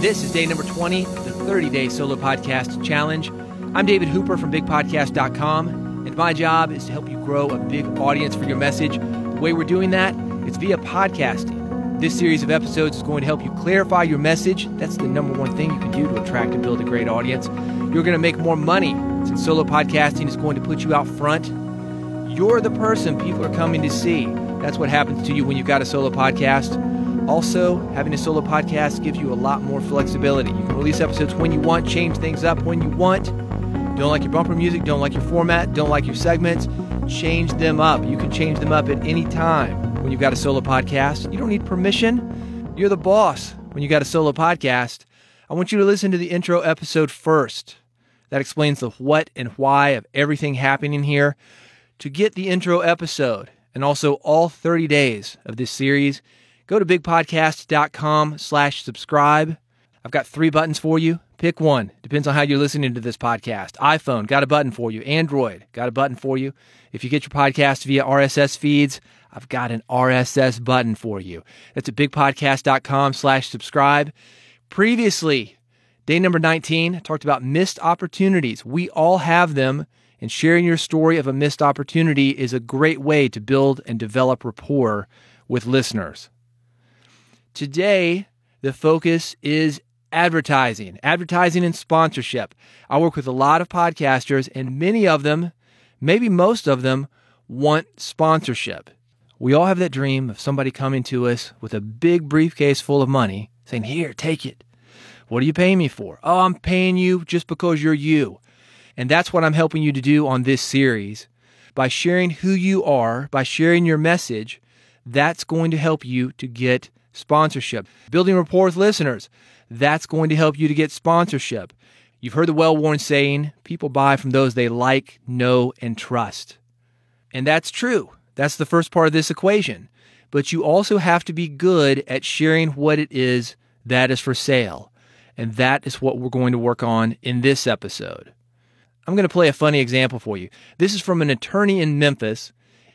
[0.00, 3.30] This is day number 20 of the 30 day solo podcast challenge.
[3.74, 7.84] I'm David Hooper from bigpodcast.com, and my job is to help you grow a big
[7.98, 8.96] audience for your message.
[8.98, 10.14] The way we're doing that
[10.46, 12.00] is via podcasting.
[12.00, 14.68] This series of episodes is going to help you clarify your message.
[14.76, 17.48] That's the number one thing you can do to attract and build a great audience.
[17.92, 18.92] You're going to make more money
[19.26, 21.48] since solo podcasting is going to put you out front.
[22.30, 24.26] You're the person people are coming to see.
[24.60, 26.97] That's what happens to you when you've got a solo podcast.
[27.28, 30.48] Also, having a solo podcast gives you a lot more flexibility.
[30.48, 33.26] You can release episodes when you want, change things up when you want.
[33.98, 36.68] Don't like your bumper music, don't like your format, don't like your segments,
[37.06, 38.02] change them up.
[38.06, 41.30] You can change them up at any time when you've got a solo podcast.
[41.30, 42.72] You don't need permission.
[42.78, 45.04] You're the boss when you got a solo podcast.
[45.50, 47.76] I want you to listen to the intro episode first.
[48.30, 51.36] That explains the what and why of everything happening here.
[51.98, 56.22] To get the intro episode and also all 30 days of this series,
[56.68, 59.56] go to bigpodcast.com slash subscribe.
[60.04, 61.18] I've got three buttons for you.
[61.38, 61.90] Pick one.
[62.02, 63.72] Depends on how you're listening to this podcast.
[63.76, 65.02] iPhone, got a button for you.
[65.02, 66.52] Android, got a button for you.
[66.92, 69.00] If you get your podcast via RSS feeds,
[69.32, 71.42] I've got an RSS button for you.
[71.74, 74.12] That's at bigpodcast.com slash subscribe.
[74.70, 75.56] Previously,
[76.06, 78.64] day number 19, I talked about missed opportunities.
[78.64, 79.86] We all have them,
[80.20, 83.98] and sharing your story of a missed opportunity is a great way to build and
[83.98, 85.08] develop rapport
[85.46, 86.28] with listeners.
[87.54, 88.28] Today,
[88.60, 89.80] the focus is
[90.12, 92.54] advertising, advertising and sponsorship.
[92.88, 95.52] I work with a lot of podcasters, and many of them,
[96.00, 97.08] maybe most of them,
[97.48, 98.90] want sponsorship.
[99.38, 103.02] We all have that dream of somebody coming to us with a big briefcase full
[103.02, 104.64] of money saying, Here, take it.
[105.28, 106.18] What are you paying me for?
[106.22, 108.40] Oh, I'm paying you just because you're you.
[108.96, 111.28] And that's what I'm helping you to do on this series.
[111.74, 114.60] By sharing who you are, by sharing your message,
[115.06, 117.86] that's going to help you to get sponsorship.
[118.10, 119.28] Building rapport with listeners,
[119.70, 121.72] that's going to help you to get sponsorship.
[122.20, 126.58] You've heard the well worn saying people buy from those they like, know, and trust.
[127.32, 128.10] And that's true.
[128.34, 129.88] That's the first part of this equation.
[130.30, 133.56] But you also have to be good at sharing what it is
[133.86, 134.92] that is for sale.
[135.36, 138.32] And that is what we're going to work on in this episode.
[139.06, 140.50] I'm going to play a funny example for you.
[140.78, 142.52] This is from an attorney in Memphis.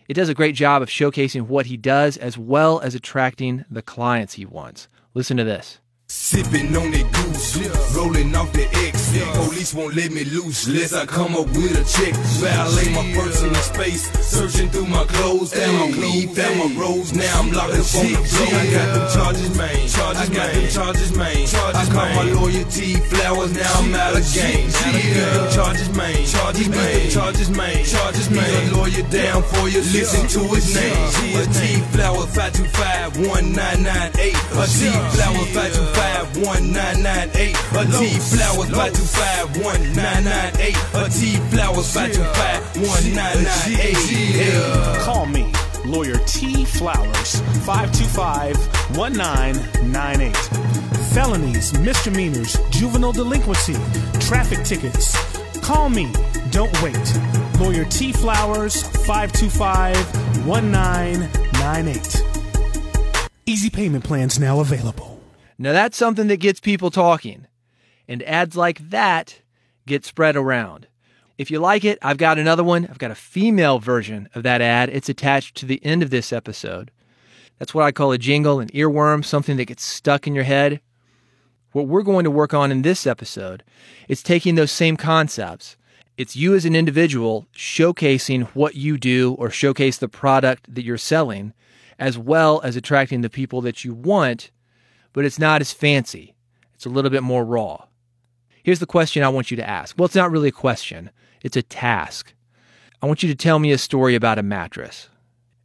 [0.07, 3.81] It does a great job of showcasing what he does as well as attracting the
[3.81, 4.87] clients he wants.
[5.13, 5.79] Listen to this.
[6.07, 7.57] Sipping on goose,
[7.95, 9.17] rolling off the X.
[9.33, 12.13] Police won't let me loose unless I come up with a check.
[12.37, 17.13] Violate my personal space, searching through my clothes, found my rose.
[17.13, 18.19] Now I'm locked up on the.
[18.53, 19.87] I got them charges, man.
[19.87, 21.37] Charges, I got charges, man.
[21.75, 23.53] I call my lawyer T Flowers.
[23.53, 24.69] Now I'm out of game.
[24.69, 26.25] Them charges, man.
[26.25, 27.09] Charges, man.
[27.09, 27.85] Charges, man.
[27.85, 28.73] Charges, man.
[28.73, 29.81] A lawyer down for you.
[29.93, 31.37] Listen to his name.
[31.37, 34.35] A T flower five two five one nine nine eight.
[34.57, 37.55] A T flower five two five one nine nine eight.
[37.77, 40.77] A T flowers five two five one nine nine eight.
[40.95, 45.05] A T flowers five two five one nine nine eight.
[45.05, 45.51] Call me,
[45.85, 48.55] Lawyer T Flowers, 525
[48.97, 50.35] 1998.
[51.13, 53.73] Felonies, misdemeanors, juvenile delinquency,
[54.19, 55.13] traffic tickets.
[55.59, 56.11] Call me,
[56.51, 57.19] don't wait.
[57.59, 59.95] Lawyer T Flowers, 525
[60.47, 62.23] 1998.
[63.45, 65.19] Easy payment plans now available.
[65.57, 67.47] Now, that's something that gets people talking.
[68.07, 69.41] And ads like that
[69.85, 70.87] get spread around.
[71.37, 72.85] If you like it, I've got another one.
[72.85, 74.89] I've got a female version of that ad.
[74.89, 76.91] It's attached to the end of this episode.
[77.57, 80.79] That's what I call a jingle, an earworm, something that gets stuck in your head.
[81.71, 83.63] What we're going to work on in this episode
[84.07, 85.75] is taking those same concepts.
[86.17, 90.97] It's you as an individual showcasing what you do or showcase the product that you're
[90.97, 91.53] selling,
[91.97, 94.51] as well as attracting the people that you want,
[95.13, 96.35] but it's not as fancy.
[96.75, 97.85] It's a little bit more raw.
[98.63, 99.97] Here's the question I want you to ask.
[99.97, 101.09] Well, it's not really a question,
[101.43, 102.33] it's a task.
[103.01, 105.09] I want you to tell me a story about a mattress.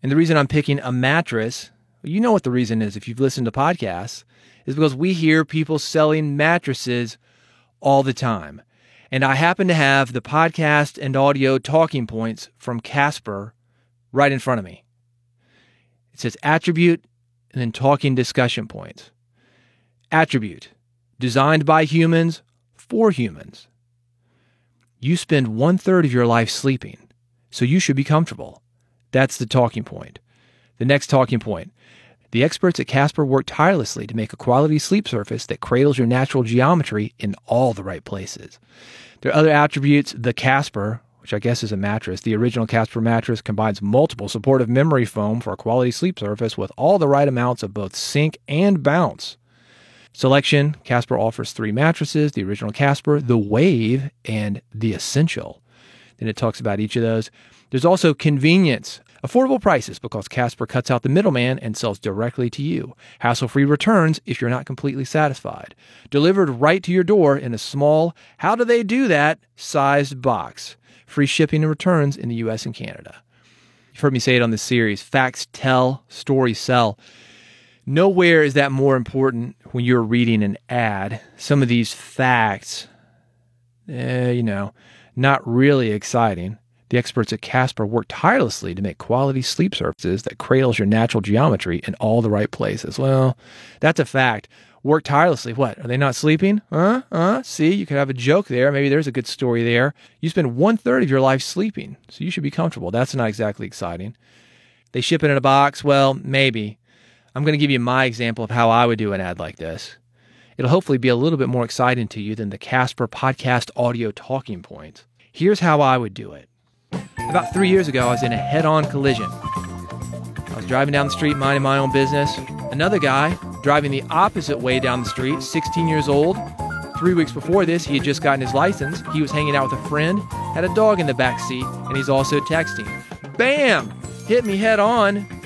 [0.03, 1.71] And the reason I'm picking a mattress,
[2.03, 4.25] you know what the reason is if you've listened to podcasts,
[4.67, 7.17] is because we hear people selling mattresses
[7.81, 8.61] all the time.
[9.11, 13.55] And I happen to have the podcast and audio talking points from Casper
[14.13, 14.85] right in front of me.
[16.13, 17.05] It says attribute
[17.53, 19.11] and then talking discussion points.
[20.11, 20.71] Attribute,
[21.19, 22.43] designed by humans
[22.75, 23.69] for humans.
[25.01, 26.99] You spend one third of your life sleeping,
[27.51, 28.63] so you should be comfortable.
[29.13, 30.19] That's the talking point.
[30.79, 31.73] The next talking point.
[32.33, 36.07] The experts at Casper work tirelessly to make a quality sleep surface that cradles your
[36.07, 38.59] natural geometry in all the right places.
[39.21, 40.15] There are other attributes.
[40.19, 44.69] The Casper, which I guess is a mattress, the original Casper mattress combines multiple supportive
[44.69, 48.37] memory foam for a quality sleep surface with all the right amounts of both sink
[48.49, 49.37] and bounce.
[50.13, 55.63] Selection Casper offers three mattresses the original Casper, the Wave, and the Essential.
[56.19, 57.31] Then it talks about each of those.
[57.71, 59.01] There's also convenience.
[59.25, 62.95] Affordable prices because Casper cuts out the middleman and sells directly to you.
[63.19, 65.75] Hassle free returns if you're not completely satisfied.
[66.11, 70.77] Delivered right to your door in a small, how do they do that, sized box.
[71.05, 73.23] Free shipping and returns in the US and Canada.
[73.93, 76.97] You've heard me say it on this series facts tell, stories sell.
[77.89, 81.23] Nowhere is that more important when you're reading an ad.
[81.39, 82.87] Some of these facts,
[83.89, 84.75] eh, you know,
[85.17, 86.59] not really exciting.
[86.91, 91.23] The experts at Casper work tirelessly to make quality sleep surfaces that cradles your natural
[91.23, 92.99] geometry in all the right places.
[92.99, 93.39] Well,
[93.81, 94.49] that's a fact.
[94.83, 95.55] Work tirelessly.
[95.55, 95.79] What?
[95.79, 96.61] Are they not sleeping?
[96.69, 97.05] Huh?
[97.11, 97.43] Huh?
[97.43, 98.71] See, you could have a joke there.
[98.71, 99.95] Maybe there's a good story there.
[100.21, 102.91] You spend one third of your life sleeping, so you should be comfortable.
[102.91, 104.15] That's not exactly exciting.
[104.93, 105.83] They ship it in a box.
[105.83, 106.78] Well, maybe.
[107.39, 109.59] I'm going to give you my example of how I would do an ad like
[109.59, 109.97] this.
[110.57, 114.11] It'll hopefully be a little bit more exciting to you than the Casper podcast audio
[114.11, 115.05] talking points.
[115.31, 116.49] Here's how I would do it.
[117.31, 119.29] About three years ago, I was in a head on collision.
[119.31, 122.37] I was driving down the street, minding my own business.
[122.73, 126.37] Another guy driving the opposite way down the street, 16 years old.
[126.99, 129.01] Three weeks before this, he had just gotten his license.
[129.13, 130.19] He was hanging out with a friend,
[130.55, 132.89] had a dog in the back seat, and he's also texting.
[133.37, 133.89] Bam!
[134.27, 135.38] Hit me head on.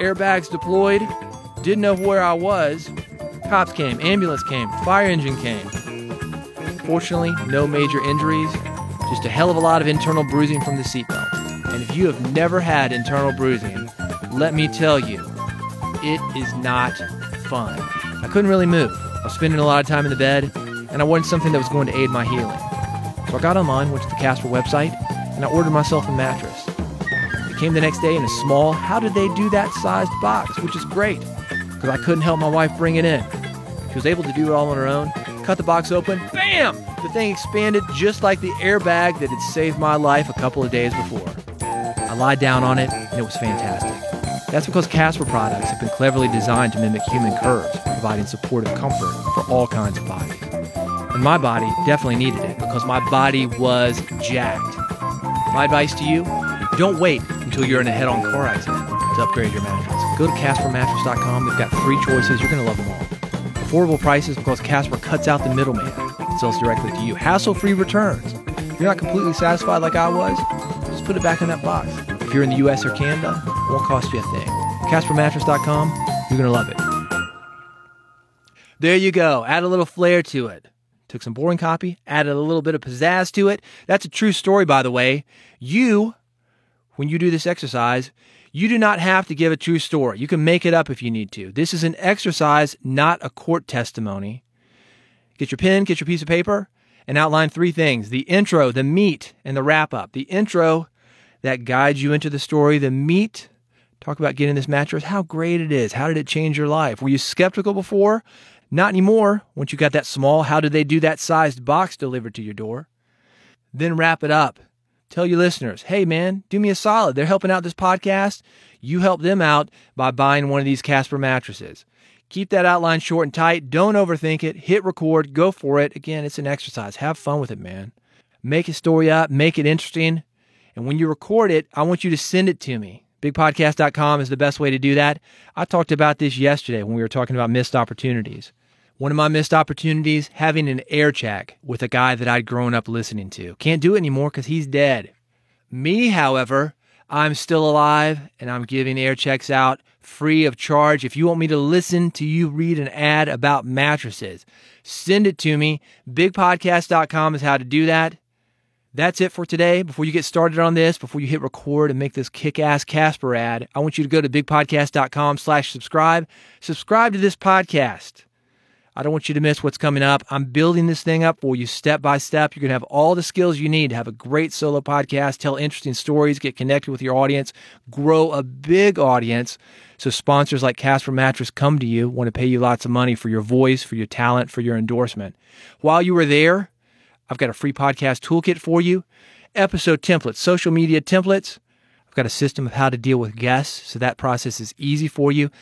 [0.00, 1.02] Airbags deployed.
[1.62, 2.90] Didn't know where I was.
[3.48, 5.68] Cops came, ambulance came, fire engine came.
[6.80, 8.52] Fortunately, no major injuries,
[9.10, 11.72] just a hell of a lot of internal bruising from the seatbelt.
[11.72, 13.90] And if you have never had internal bruising,
[14.32, 15.24] let me tell you,
[16.02, 16.92] it is not
[17.48, 17.80] fun.
[18.22, 18.92] I couldn't really move.
[18.92, 20.52] I was spending a lot of time in the bed,
[20.90, 22.58] and I wanted something that was going to aid my healing.
[23.28, 24.94] So I got online, went to the Casper website,
[25.36, 26.67] and I ordered myself a mattress.
[27.58, 30.76] Came the next day in a small, how did they do that sized box, which
[30.76, 31.18] is great,
[31.74, 33.24] because I couldn't help my wife bring it in.
[33.88, 35.10] She was able to do it all on her own.
[35.42, 36.76] Cut the box open, bam!
[37.02, 40.70] The thing expanded just like the airbag that had saved my life a couple of
[40.70, 41.28] days before.
[41.60, 43.92] I lied down on it, and it was fantastic.
[44.52, 49.12] That's because Casper products have been cleverly designed to mimic human curves, providing supportive comfort
[49.34, 50.40] for all kinds of bodies.
[51.12, 54.76] And my body definitely needed it because my body was jacked.
[55.52, 56.22] My advice to you
[56.76, 57.20] don't wait
[57.66, 60.02] you're in a head on car accident to upgrade your mattress.
[60.18, 61.48] Go to CasperMattress.com.
[61.48, 62.40] They've got three choices.
[62.40, 62.98] You're going to love them all.
[63.64, 67.14] Affordable prices because Casper cuts out the middleman and sells directly to you.
[67.14, 68.32] Hassle free returns.
[68.32, 70.38] If you're not completely satisfied like I was,
[70.88, 71.88] just put it back in that box.
[72.22, 74.46] If you're in the US or Canada, it won't cost you a thing.
[74.88, 75.88] CasperMattress.com,
[76.30, 76.76] you're going to love it.
[78.80, 79.44] There you go.
[79.44, 80.68] Add a little flair to it.
[81.08, 83.62] Took some boring copy, added a little bit of pizzazz to it.
[83.86, 85.24] That's a true story, by the way.
[85.58, 86.14] You,
[86.98, 88.10] when you do this exercise,
[88.50, 90.18] you do not have to give a true story.
[90.18, 91.52] You can make it up if you need to.
[91.52, 94.42] This is an exercise, not a court testimony.
[95.38, 96.68] Get your pen, get your piece of paper,
[97.06, 100.10] and outline three things the intro, the meat, and the wrap up.
[100.10, 100.88] The intro
[101.42, 103.48] that guides you into the story, the meat,
[104.00, 105.92] talk about getting this mattress, how great it is.
[105.92, 107.00] How did it change your life?
[107.00, 108.24] Were you skeptical before?
[108.72, 109.42] Not anymore.
[109.54, 112.54] Once you got that small, how did they do that sized box delivered to your
[112.54, 112.88] door?
[113.72, 114.58] Then wrap it up.
[115.10, 117.16] Tell your listeners, hey man, do me a solid.
[117.16, 118.42] They're helping out this podcast.
[118.80, 121.84] You help them out by buying one of these Casper mattresses.
[122.28, 123.70] Keep that outline short and tight.
[123.70, 124.56] Don't overthink it.
[124.56, 125.32] Hit record.
[125.32, 125.96] Go for it.
[125.96, 126.96] Again, it's an exercise.
[126.96, 127.92] Have fun with it, man.
[128.42, 129.30] Make a story up.
[129.30, 130.22] Make it interesting.
[130.76, 133.04] And when you record it, I want you to send it to me.
[133.22, 135.20] Bigpodcast.com is the best way to do that.
[135.56, 138.52] I talked about this yesterday when we were talking about missed opportunities.
[138.98, 142.74] One of my missed opportunities, having an air check with a guy that I'd grown
[142.74, 143.54] up listening to.
[143.60, 145.12] Can't do it anymore because he's dead.
[145.70, 146.74] Me, however,
[147.08, 151.04] I'm still alive and I'm giving air checks out free of charge.
[151.04, 154.44] If you want me to listen to you read an ad about mattresses,
[154.82, 155.80] send it to me.
[156.10, 158.16] Bigpodcast.com is how to do that.
[158.94, 159.82] That's it for today.
[159.82, 163.36] Before you get started on this, before you hit record and make this kick-ass Casper
[163.36, 166.26] ad, I want you to go to bigpodcast.com slash subscribe.
[166.60, 168.24] Subscribe to this podcast.
[168.98, 170.24] I don't want you to miss what's coming up.
[170.28, 172.56] I'm building this thing up for you step by step.
[172.56, 175.38] You're going to have all the skills you need to have a great solo podcast,
[175.38, 177.52] tell interesting stories, get connected with your audience,
[177.92, 179.56] grow a big audience.
[179.98, 183.14] So sponsors like Casper Mattress come to you, want to pay you lots of money
[183.14, 185.36] for your voice, for your talent, for your endorsement.
[185.78, 186.72] While you are there,
[187.30, 189.04] I've got a free podcast toolkit for you,
[189.54, 191.58] episode templates, social media templates.
[192.08, 195.06] I've got a system of how to deal with guests, so that process is easy
[195.06, 195.52] for you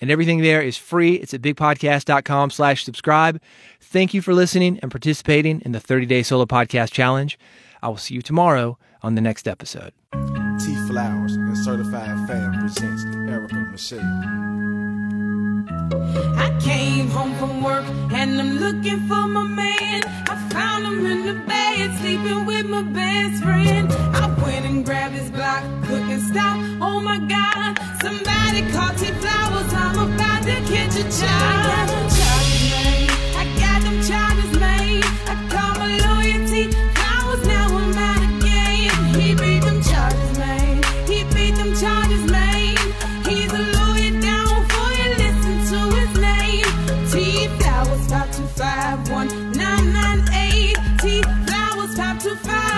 [0.00, 1.14] and everything there is free.
[1.14, 3.40] It's at bigpodcast.com slash subscribe.
[3.80, 7.38] Thank you for listening and participating in the 30-day solo podcast challenge.
[7.82, 9.92] I will see you tomorrow on the next episode.
[10.12, 14.00] T Flowers and Certified Fam presents Erica Michelle.
[16.36, 19.65] I came home from work and I'm looking for my man.
[22.16, 23.92] Sleeping with my best friend.
[23.92, 26.56] I went and grabbed his block, couldn't stop.
[26.80, 29.72] Oh my God, somebody called T Flowers.
[29.74, 32.15] I'm about to catch a child.